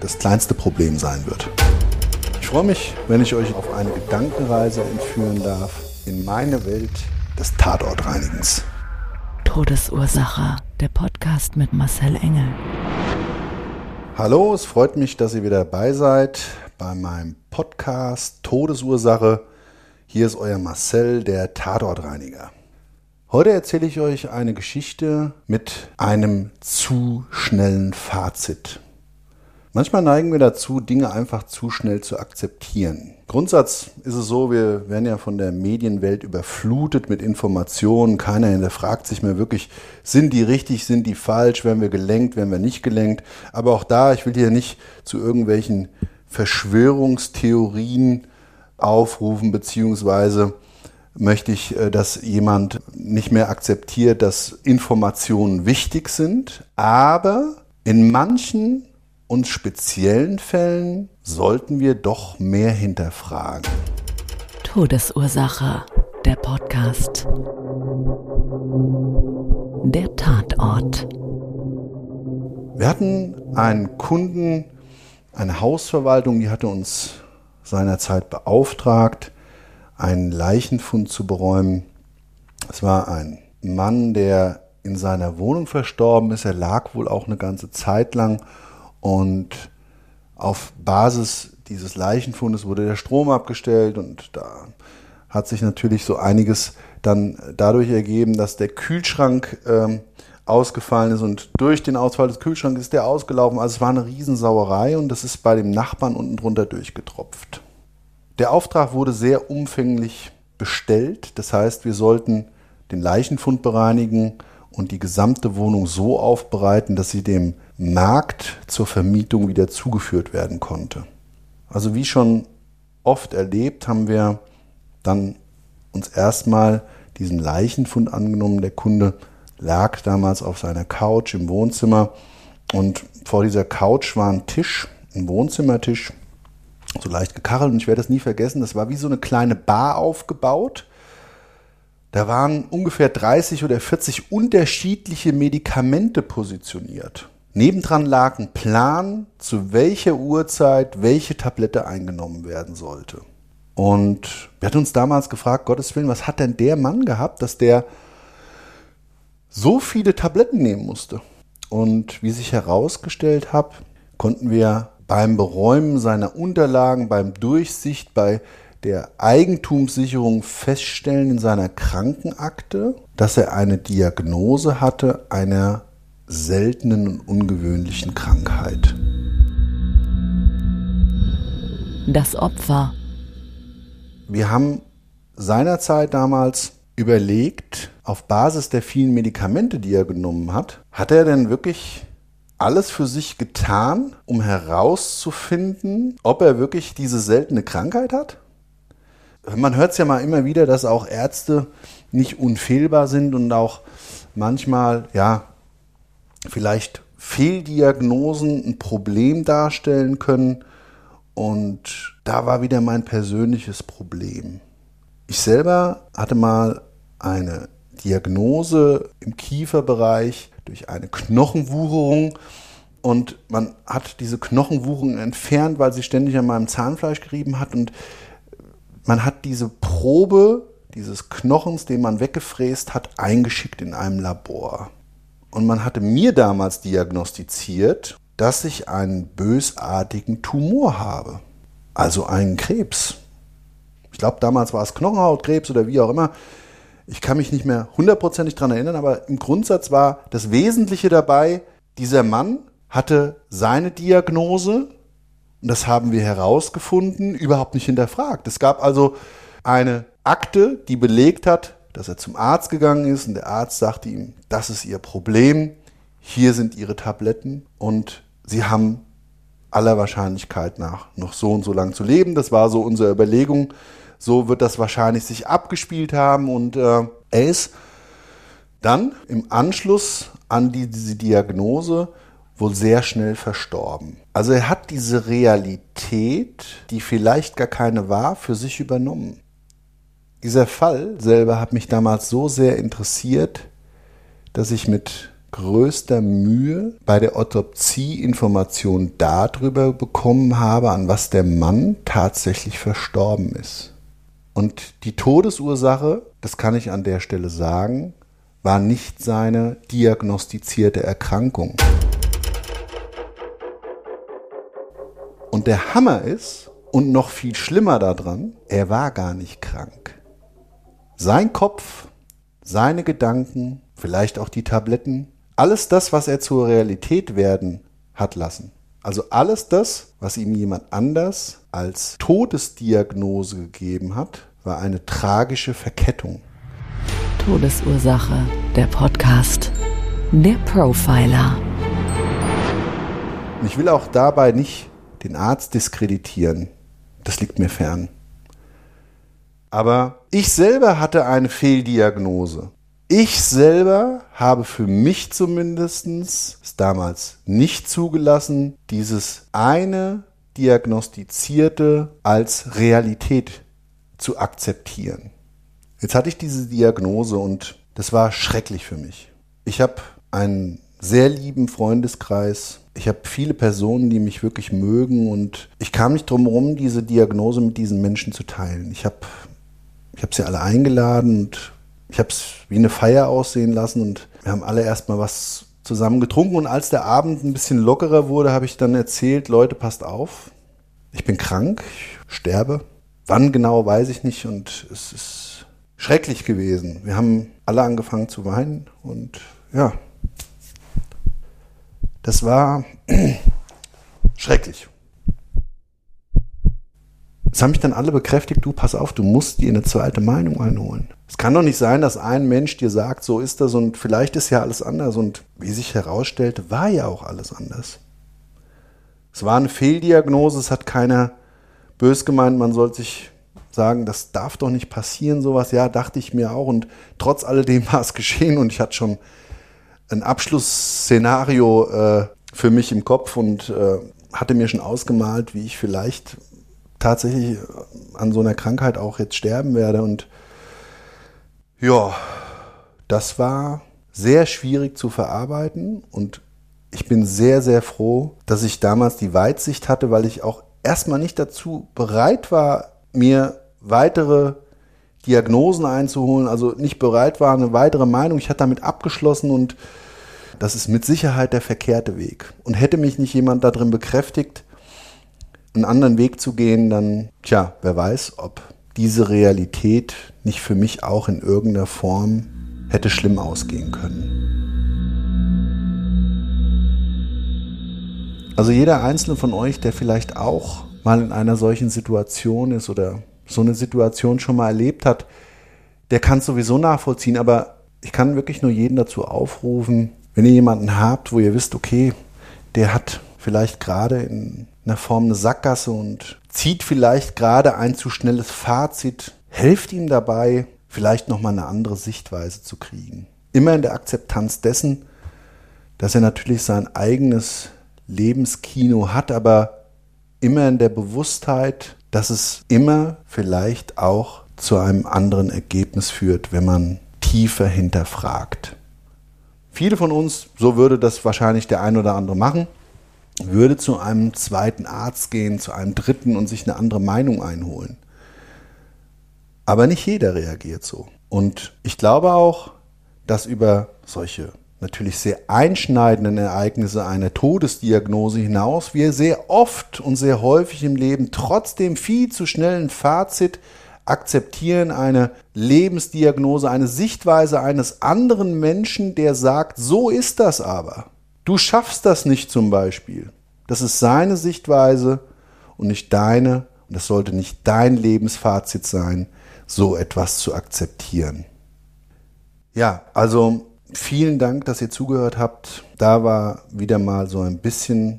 [0.00, 1.48] das kleinste Problem sein wird.
[2.40, 6.92] Ich freue mich, wenn ich euch auf eine Gedankenreise entführen darf in meine Welt
[7.38, 8.62] des Tatortreinigens.
[9.44, 10.56] Todesursache.
[10.80, 12.46] Der Podcast mit Marcel Engel.
[14.16, 16.40] Hallo, es freut mich, dass ihr wieder dabei seid
[16.78, 19.44] bei meinem Podcast Todesursache.
[20.06, 22.50] Hier ist euer Marcel, der Tatortreiniger.
[23.32, 28.80] Heute erzähle ich euch eine Geschichte mit einem zu schnellen Fazit.
[29.76, 33.12] Manchmal neigen wir dazu, Dinge einfach zu schnell zu akzeptieren.
[33.28, 38.16] Grundsatz ist es so, wir werden ja von der Medienwelt überflutet mit Informationen.
[38.16, 39.68] Keiner hinterfragt sich mehr wirklich,
[40.02, 43.22] sind die richtig, sind die falsch, werden wir gelenkt, werden wir nicht gelenkt.
[43.52, 45.88] Aber auch da, ich will hier nicht zu irgendwelchen
[46.26, 48.26] Verschwörungstheorien
[48.78, 50.54] aufrufen, beziehungsweise
[51.14, 56.64] möchte ich, äh, dass jemand nicht mehr akzeptiert, dass Informationen wichtig sind.
[56.76, 58.86] Aber in manchen
[59.28, 63.70] und speziellen Fällen sollten wir doch mehr hinterfragen.
[64.62, 65.84] Todesursache.
[66.24, 67.26] Der Podcast.
[69.84, 71.08] Der Tatort.
[72.76, 74.64] Wir hatten einen Kunden,
[75.32, 77.14] eine Hausverwaltung, die hatte uns
[77.62, 79.32] seinerzeit beauftragt,
[79.96, 81.84] einen Leichenfund zu beräumen.
[82.68, 86.44] Es war ein Mann, der in seiner Wohnung verstorben ist.
[86.44, 88.42] Er lag wohl auch eine ganze Zeit lang
[89.06, 89.70] und
[90.34, 94.66] auf Basis dieses Leichenfundes wurde der Strom abgestellt und da
[95.28, 96.72] hat sich natürlich so einiges
[97.02, 100.00] dann dadurch ergeben, dass der Kühlschrank ähm,
[100.44, 103.60] ausgefallen ist und durch den Ausfall des Kühlschranks ist der ausgelaufen.
[103.60, 107.60] Also es war eine Riesensauerei und das ist bei dem Nachbarn unten drunter durchgetropft.
[108.40, 111.38] Der Auftrag wurde sehr umfänglich bestellt.
[111.38, 112.46] Das heißt, wir sollten
[112.90, 114.34] den Leichenfund bereinigen
[114.72, 120.60] und die gesamte Wohnung so aufbereiten, dass sie dem Markt zur Vermietung wieder zugeführt werden
[120.60, 121.04] konnte.
[121.68, 122.46] Also wie schon
[123.02, 124.38] oft erlebt, haben wir
[125.02, 125.36] dann
[125.92, 126.82] uns erstmal
[127.18, 128.62] diesen Leichenfund angenommen.
[128.62, 129.14] Der Kunde
[129.58, 132.12] lag damals auf seiner Couch im Wohnzimmer
[132.72, 136.12] und vor dieser Couch war ein Tisch, ein Wohnzimmertisch,
[137.00, 139.54] so leicht gekachelt und ich werde das nie vergessen, das war wie so eine kleine
[139.54, 140.86] Bar aufgebaut.
[142.12, 147.28] Da waren ungefähr 30 oder 40 unterschiedliche Medikamente positioniert.
[147.56, 153.22] Nebendran lag ein Plan, zu welcher Uhrzeit welche Tablette eingenommen werden sollte.
[153.74, 157.56] Und wir hatten uns damals gefragt, Gottes Willen, was hat denn der Mann gehabt, dass
[157.56, 157.86] der
[159.48, 161.22] so viele Tabletten nehmen musste?
[161.70, 163.72] Und wie sich herausgestellt hat,
[164.18, 168.42] konnten wir beim Beräumen seiner Unterlagen, beim Durchsicht, bei
[168.84, 175.85] der Eigentumssicherung feststellen in seiner Krankenakte, dass er eine Diagnose hatte einer
[176.26, 178.94] seltenen und ungewöhnlichen Krankheit.
[182.08, 182.92] Das Opfer.
[184.28, 184.82] Wir haben
[185.36, 191.50] seinerzeit damals überlegt, auf Basis der vielen Medikamente, die er genommen hat, hat er denn
[191.50, 192.04] wirklich
[192.58, 198.38] alles für sich getan, um herauszufinden, ob er wirklich diese seltene Krankheit hat?
[199.54, 201.68] Man hört es ja mal immer wieder, dass auch Ärzte
[202.10, 203.82] nicht unfehlbar sind und auch
[204.34, 205.44] manchmal, ja,
[206.48, 210.64] vielleicht Fehldiagnosen ein Problem darstellen können.
[211.34, 214.60] Und da war wieder mein persönliches Problem.
[215.26, 216.82] Ich selber hatte mal
[217.18, 217.68] eine
[218.04, 222.38] Diagnose im Kieferbereich durch eine Knochenwucherung
[223.02, 227.92] und man hat diese Knochenwucherung entfernt, weil sie ständig an meinem Zahnfleisch gerieben hat und
[229.04, 230.66] man hat diese Probe
[230.96, 234.90] dieses Knochens, den man weggefräst hat, eingeschickt in einem Labor.
[235.56, 241.40] Und man hatte mir damals diagnostiziert, dass ich einen bösartigen Tumor habe.
[241.94, 243.14] also einen Krebs.
[244.12, 246.32] Ich glaube, damals war es Knochenhautkrebs oder wie auch immer.
[247.06, 251.62] Ich kann mich nicht mehr hundertprozentig dran erinnern, aber im Grundsatz war das Wesentliche dabei,
[251.96, 252.58] dieser Mann
[252.90, 254.88] hatte seine Diagnose,
[255.62, 258.46] und das haben wir herausgefunden, überhaupt nicht hinterfragt.
[258.46, 259.16] Es gab also
[259.62, 264.10] eine Akte, die belegt hat, dass er zum Arzt gegangen ist und der Arzt sagte
[264.10, 265.72] ihm, das ist Ihr Problem,
[266.20, 269.00] hier sind Ihre Tabletten und Sie haben
[269.70, 272.34] aller Wahrscheinlichkeit nach noch so und so lang zu leben.
[272.34, 273.72] Das war so unsere Überlegung.
[274.18, 277.72] So wird das wahrscheinlich sich abgespielt haben und äh, er ist
[278.82, 282.08] dann im Anschluss an die, diese Diagnose
[282.56, 284.18] wohl sehr schnell verstorben.
[284.32, 289.40] Also er hat diese Realität, die vielleicht gar keine war, für sich übernommen.
[290.42, 293.68] Dieser Fall selber hat mich damals so sehr interessiert,
[294.52, 301.44] dass ich mit größter Mühe bei der Autopsie Informationen darüber bekommen habe, an was der
[301.44, 303.94] Mann tatsächlich verstorben ist.
[304.52, 308.12] Und die Todesursache, das kann ich an der Stelle sagen,
[308.62, 311.76] war nicht seine diagnostizierte Erkrankung.
[315.50, 320.15] Und der Hammer ist, und noch viel schlimmer daran, er war gar nicht krank.
[321.26, 322.06] Sein Kopf,
[322.62, 325.26] seine Gedanken, vielleicht auch die Tabletten,
[325.56, 327.80] alles das, was er zur Realität werden
[328.14, 328.70] hat lassen.
[329.02, 336.42] Also alles das, was ihm jemand anders als Todesdiagnose gegeben hat, war eine tragische Verkettung.
[337.44, 338.46] Todesursache,
[338.76, 339.72] der Podcast.
[340.30, 341.58] Der Profiler.
[343.64, 344.88] Ich will auch dabei nicht
[345.24, 346.68] den Arzt diskreditieren.
[347.24, 348.10] Das liegt mir fern.
[349.70, 352.70] Aber ich selber hatte eine Fehldiagnose.
[353.08, 356.08] Ich selber habe für mich zumindest
[356.76, 360.24] damals nicht zugelassen, dieses eine
[360.56, 363.62] diagnostizierte als Realität
[364.18, 365.30] zu akzeptieren.
[366.00, 369.30] Jetzt hatte ich diese Diagnose und das war schrecklich für mich.
[369.64, 369.94] Ich habe
[370.30, 372.80] einen sehr lieben Freundeskreis.
[372.94, 377.02] Ich habe viele Personen, die mich wirklich mögen und ich kam nicht drum herum, diese
[377.02, 378.90] Diagnose mit diesen Menschen zu teilen.
[378.90, 379.16] Ich habe
[380.16, 381.72] ich hab sie alle eingeladen und
[382.08, 386.20] ich habe es wie eine Feier aussehen lassen und wir haben alle erstmal was zusammen
[386.20, 390.02] getrunken und als der Abend ein bisschen lockerer wurde, habe ich dann erzählt, Leute, passt
[390.02, 390.50] auf,
[391.12, 391.82] ich bin krank,
[392.28, 392.82] ich sterbe.
[393.26, 395.66] Wann genau, weiß ich nicht und es ist
[395.96, 397.00] schrecklich gewesen.
[397.04, 399.40] Wir haben alle angefangen zu weinen und
[399.72, 399.92] ja,
[402.22, 402.84] das war
[404.36, 404.88] schrecklich.
[407.56, 410.60] Es haben mich dann alle bekräftigt, du pass auf, du musst dir eine zweite Meinung
[410.60, 411.08] einholen.
[411.26, 414.36] Es kann doch nicht sein, dass ein Mensch dir sagt, so ist das und vielleicht
[414.36, 415.16] ist ja alles anders.
[415.16, 418.00] Und wie sich herausstellte, war ja auch alles anders.
[419.32, 421.30] Es war eine Fehldiagnose, es hat keiner
[421.96, 423.30] bös gemeint, man sollte sich
[423.70, 425.72] sagen, das darf doch nicht passieren, sowas.
[425.72, 426.66] Ja, dachte ich mir auch.
[426.66, 426.86] Und
[427.16, 429.16] trotz alledem war es geschehen und ich hatte schon
[430.10, 433.96] ein Abschlussszenario äh, für mich im Kopf und äh,
[434.34, 436.36] hatte mir schon ausgemalt, wie ich vielleicht
[436.98, 437.58] tatsächlich
[438.14, 440.02] an so einer Krankheit auch jetzt sterben werde.
[440.02, 440.28] Und
[441.80, 442.14] ja,
[443.08, 443.82] das war
[444.12, 446.40] sehr schwierig zu verarbeiten und
[446.90, 451.18] ich bin sehr, sehr froh, dass ich damals die Weitsicht hatte, weil ich auch erstmal
[451.18, 454.54] nicht dazu bereit war, mir weitere
[455.26, 458.38] Diagnosen einzuholen, also nicht bereit war, eine weitere Meinung.
[458.38, 459.76] Ich hatte damit abgeschlossen und
[460.58, 462.54] das ist mit Sicherheit der verkehrte Weg.
[462.64, 464.64] Und hätte mich nicht jemand darin bekräftigt,
[465.76, 468.60] einen anderen Weg zu gehen, dann, tja, wer weiß, ob
[468.96, 472.46] diese Realität nicht für mich auch in irgendeiner Form
[472.88, 474.56] hätte schlimm ausgehen können.
[478.56, 483.22] Also jeder einzelne von euch, der vielleicht auch mal in einer solchen Situation ist oder
[483.46, 485.26] so eine Situation schon mal erlebt hat,
[486.10, 490.52] der kann es sowieso nachvollziehen, aber ich kann wirklich nur jeden dazu aufrufen, wenn ihr
[490.52, 492.12] jemanden habt, wo ihr wisst, okay,
[492.74, 498.08] der hat vielleicht gerade in einer Form eine Sackgasse und zieht vielleicht gerade ein zu
[498.08, 503.26] schnelles Fazit, helft ihm dabei, vielleicht nochmal eine andere Sichtweise zu kriegen.
[503.52, 505.04] Immer in der Akzeptanz dessen,
[505.98, 507.70] dass er natürlich sein eigenes
[508.06, 509.86] Lebenskino hat, aber
[510.40, 516.64] immer in der Bewusstheit, dass es immer vielleicht auch zu einem anderen Ergebnis führt, wenn
[516.64, 518.76] man tiefer hinterfragt.
[519.70, 522.68] Viele von uns, so würde das wahrscheinlich der ein oder andere machen,
[523.42, 527.96] würde zu einem zweiten Arzt gehen, zu einem dritten und sich eine andere Meinung einholen.
[529.66, 531.08] Aber nicht jeder reagiert so.
[531.28, 532.72] Und ich glaube auch,
[533.26, 540.42] dass über solche natürlich sehr einschneidenden Ereignisse einer Todesdiagnose hinaus wir sehr oft und sehr
[540.42, 543.58] häufig im Leben trotzdem viel zu schnell ein Fazit
[544.04, 551.10] akzeptieren, eine Lebensdiagnose, eine Sichtweise eines anderen Menschen, der sagt, so ist das aber.
[551.46, 553.30] Du schaffst das nicht zum Beispiel.
[553.68, 555.20] Das ist seine Sichtweise
[555.76, 556.66] und nicht deine.
[556.88, 559.28] Und das sollte nicht dein Lebensfazit sein,
[559.64, 561.44] so etwas zu akzeptieren.
[562.74, 565.84] Ja, also vielen Dank, dass ihr zugehört habt.
[565.98, 568.18] Da war wieder mal so ein bisschen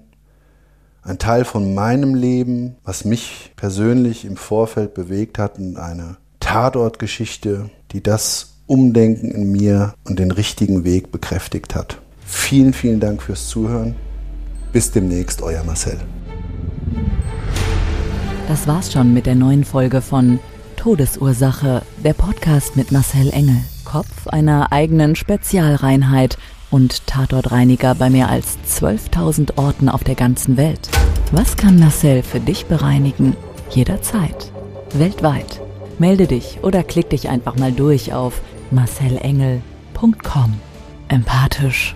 [1.01, 7.69] ein Teil von meinem Leben, was mich persönlich im Vorfeld bewegt hat und eine Tatortgeschichte,
[7.91, 11.97] die das Umdenken in mir und den richtigen Weg bekräftigt hat.
[12.27, 13.95] Vielen, vielen Dank fürs Zuhören.
[14.73, 15.97] Bis demnächst, euer Marcel.
[18.47, 20.39] Das war's schon mit der neuen Folge von
[20.75, 26.37] Todesursache, der Podcast mit Marcel Engel, Kopf einer eigenen Spezialreinheit
[26.69, 30.89] und Tatortreiniger bei mehr als 12.000 Orten auf der ganzen Welt.
[31.31, 33.35] Was kann Marcel für dich bereinigen?
[33.69, 34.51] Jederzeit.
[34.93, 35.61] Weltweit.
[35.97, 38.41] Melde dich oder klick dich einfach mal durch auf
[38.71, 40.53] marcelengel.com.
[41.07, 41.95] Empathisch,